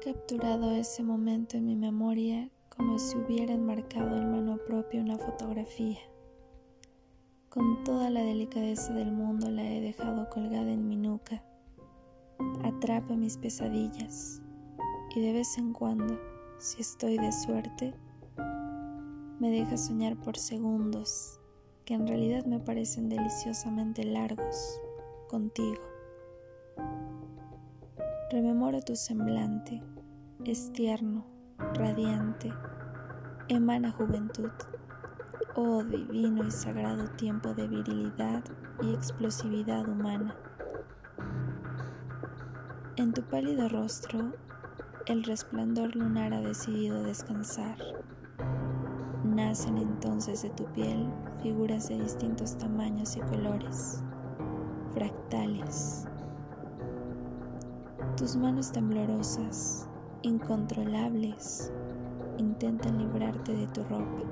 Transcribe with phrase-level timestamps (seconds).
[0.00, 5.98] capturado ese momento en mi memoria como si hubiera enmarcado en mano propia una fotografía.
[7.50, 11.44] Con toda la delicadeza del mundo la he dejado colgada en mi nuca.
[12.64, 14.40] Atrapa mis pesadillas
[15.14, 16.18] y de vez en cuando,
[16.58, 17.92] si estoy de suerte,
[19.38, 21.38] me deja soñar por segundos
[21.84, 24.80] que en realidad me parecen deliciosamente largos
[25.28, 25.82] contigo.
[28.30, 29.82] Rememoro tu semblante,
[30.44, 31.26] es tierno,
[31.74, 32.54] radiante,
[33.48, 34.52] emana juventud.
[35.56, 38.44] Oh divino y sagrado tiempo de virilidad
[38.82, 40.36] y explosividad humana.
[42.94, 44.32] En tu pálido rostro,
[45.06, 47.78] el resplandor lunar ha decidido descansar.
[49.24, 54.04] Nacen entonces de tu piel figuras de distintos tamaños y colores,
[54.94, 56.06] fractales.
[58.16, 59.88] Tus manos temblorosas,
[60.22, 61.72] incontrolables,
[62.38, 64.22] intentan librarte de tu ropa.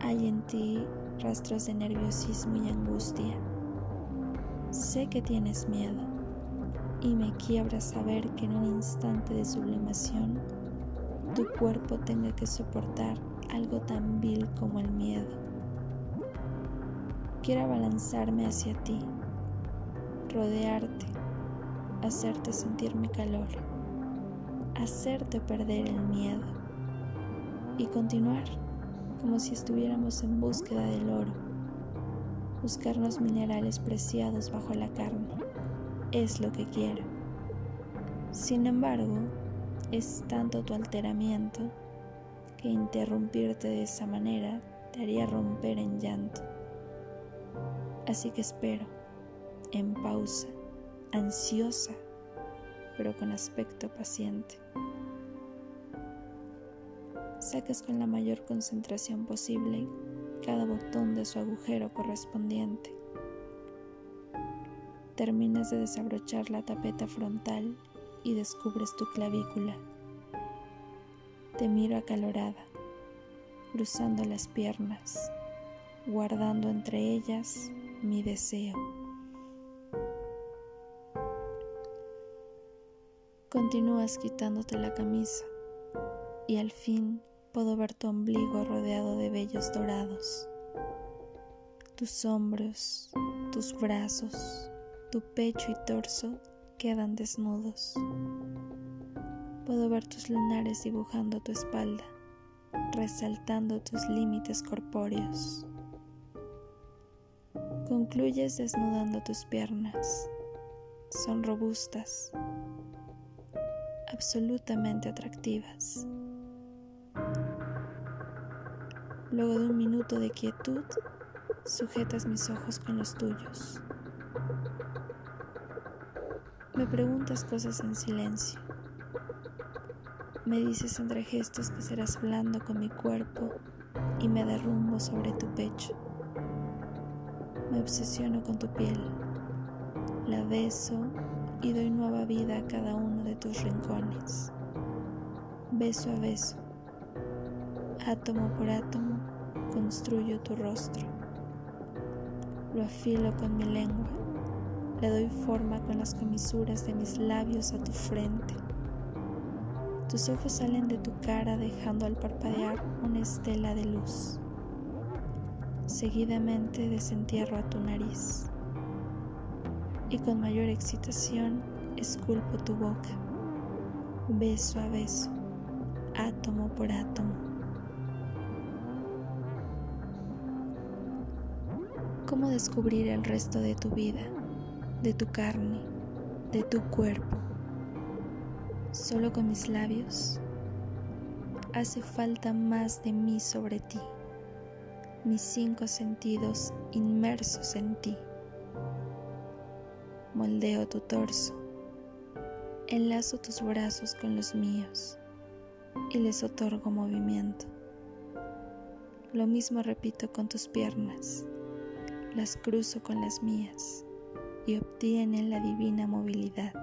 [0.00, 0.86] Hay en ti
[1.20, 3.34] rastros de nerviosismo y angustia.
[4.70, 6.02] Sé que tienes miedo
[7.00, 10.38] y me quiebra saber que en un instante de sublimación
[11.34, 13.16] tu cuerpo tenga que soportar
[13.52, 15.28] algo tan vil como el miedo.
[17.42, 18.98] Quiero abalanzarme hacia ti,
[20.32, 21.15] rodearte,
[22.02, 23.48] hacerte sentir mi calor,
[24.74, 26.44] hacerte perder el miedo
[27.78, 28.44] y continuar
[29.20, 31.32] como si estuviéramos en búsqueda del oro,
[32.62, 35.26] buscar los minerales preciados bajo la carne.
[36.12, 37.02] Es lo que quiero.
[38.30, 39.18] Sin embargo,
[39.90, 41.60] es tanto tu alteramiento
[42.56, 44.60] que interrumpirte de esa manera
[44.92, 46.42] te haría romper en llanto.
[48.06, 48.86] Así que espero,
[49.72, 50.48] en pausa,
[51.16, 51.92] ansiosa,
[52.96, 54.58] pero con aspecto paciente.
[57.40, 59.86] Sacas con la mayor concentración posible
[60.44, 62.94] cada botón de su agujero correspondiente.
[65.14, 67.76] Terminas de desabrochar la tapeta frontal
[68.22, 69.76] y descubres tu clavícula.
[71.56, 72.62] Te miro acalorada,
[73.72, 75.30] cruzando las piernas,
[76.06, 77.70] guardando entre ellas
[78.02, 79.05] mi deseo.
[83.56, 85.42] Continúas quitándote la camisa
[86.46, 87.22] y al fin
[87.52, 90.46] puedo ver tu ombligo rodeado de vellos dorados,
[91.94, 93.10] tus hombros,
[93.52, 94.70] tus brazos,
[95.10, 96.38] tu pecho y torso
[96.76, 97.94] quedan desnudos.
[99.64, 102.04] Puedo ver tus lunares dibujando tu espalda,
[102.92, 105.64] resaltando tus límites corpóreos.
[107.88, 110.28] Concluyes desnudando tus piernas.
[111.08, 112.32] Son robustas,
[114.12, 116.06] absolutamente atractivas.
[119.30, 120.84] Luego de un minuto de quietud,
[121.64, 123.80] sujetas mis ojos con los tuyos.
[126.74, 128.60] Me preguntas cosas en silencio.
[130.44, 133.50] Me dices entre gestos que serás blando con mi cuerpo
[134.20, 135.94] y me derrumbo sobre tu pecho.
[137.72, 139.00] Me obsesiono con tu piel.
[140.28, 141.04] La beso
[141.62, 144.52] y doy nueva vida a cada uno de tus rincones.
[145.72, 146.56] Beso a beso,
[148.06, 149.18] átomo por átomo,
[149.72, 151.06] construyo tu rostro.
[152.74, 154.06] Lo afilo con mi lengua,
[155.00, 158.54] le doy forma con las comisuras de mis labios a tu frente.
[160.08, 164.38] Tus ojos salen de tu cara dejando al parpadear una estela de luz.
[165.86, 168.50] Seguidamente desentierro a tu nariz
[170.10, 171.62] y con mayor excitación
[171.96, 173.10] esculpo tu boca,
[174.28, 175.30] beso a beso,
[176.16, 177.34] átomo por átomo.
[182.26, 184.22] ¿Cómo descubrir el resto de tu vida,
[185.02, 185.80] de tu carne,
[186.52, 187.36] de tu cuerpo?
[188.92, 190.40] ¿Solo con mis labios?
[191.74, 194.00] Hace falta más de mí sobre ti,
[195.24, 198.16] mis cinco sentidos inmersos en ti
[200.36, 201.54] moldeo tu torso,
[202.88, 205.16] enlazo tus brazos con los míos
[206.12, 207.64] y les otorgo movimiento.
[209.32, 211.46] Lo mismo repito con tus piernas,
[212.34, 214.04] las cruzo con las mías
[214.66, 216.74] y obtienen la divina movilidad.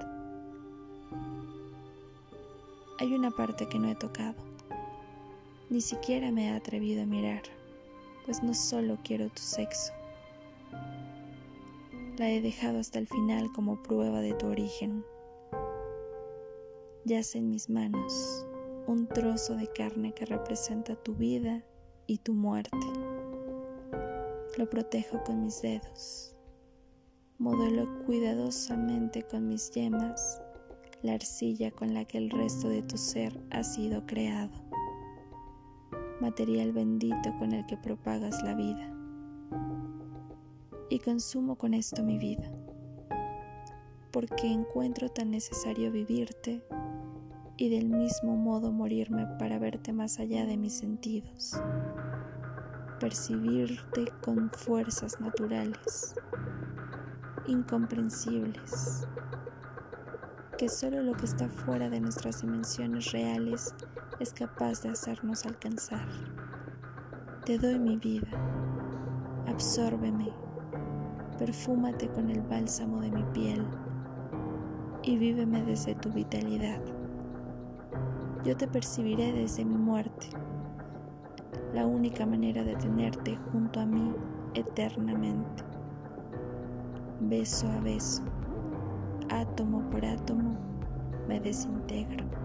[2.99, 4.41] Hay una parte que no he tocado,
[5.69, 7.43] ni siquiera me he atrevido a mirar,
[8.25, 9.93] pues no solo quiero tu sexo,
[12.17, 15.03] la he dejado hasta el final como prueba de tu origen.
[17.05, 18.45] Yace en mis manos
[18.87, 21.63] un trozo de carne que representa tu vida
[22.05, 22.77] y tu muerte.
[24.57, 26.35] Lo protejo con mis dedos.
[27.39, 30.41] Modelo cuidadosamente con mis yemas
[31.01, 34.53] la arcilla con la que el resto de tu ser ha sido creado.
[36.21, 38.89] Material bendito con el que propagas la vida.
[40.89, 42.51] Y consumo con esto mi vida,
[44.11, 46.63] porque encuentro tan necesario vivirte
[47.57, 51.59] y del mismo modo morirme para verte más allá de mis sentidos.
[52.99, 56.15] Percibirte con fuerzas naturales,
[57.47, 59.07] incomprensibles,
[60.57, 63.73] que solo lo que está fuera de nuestras dimensiones reales
[64.19, 66.07] es capaz de hacernos alcanzar.
[67.45, 68.29] Te doy mi vida,
[69.47, 70.42] absórbeme,
[71.33, 73.65] perfúmate con el bálsamo de mi piel
[75.03, 76.81] y víveme desde tu vitalidad.
[78.43, 80.27] Yo te percibiré desde mi muerte
[81.73, 84.13] la única manera de tenerte junto a mí
[84.53, 85.63] eternamente.
[87.21, 88.23] Beso a beso,
[89.29, 90.55] átomo por átomo,
[91.27, 92.42] me desintegro.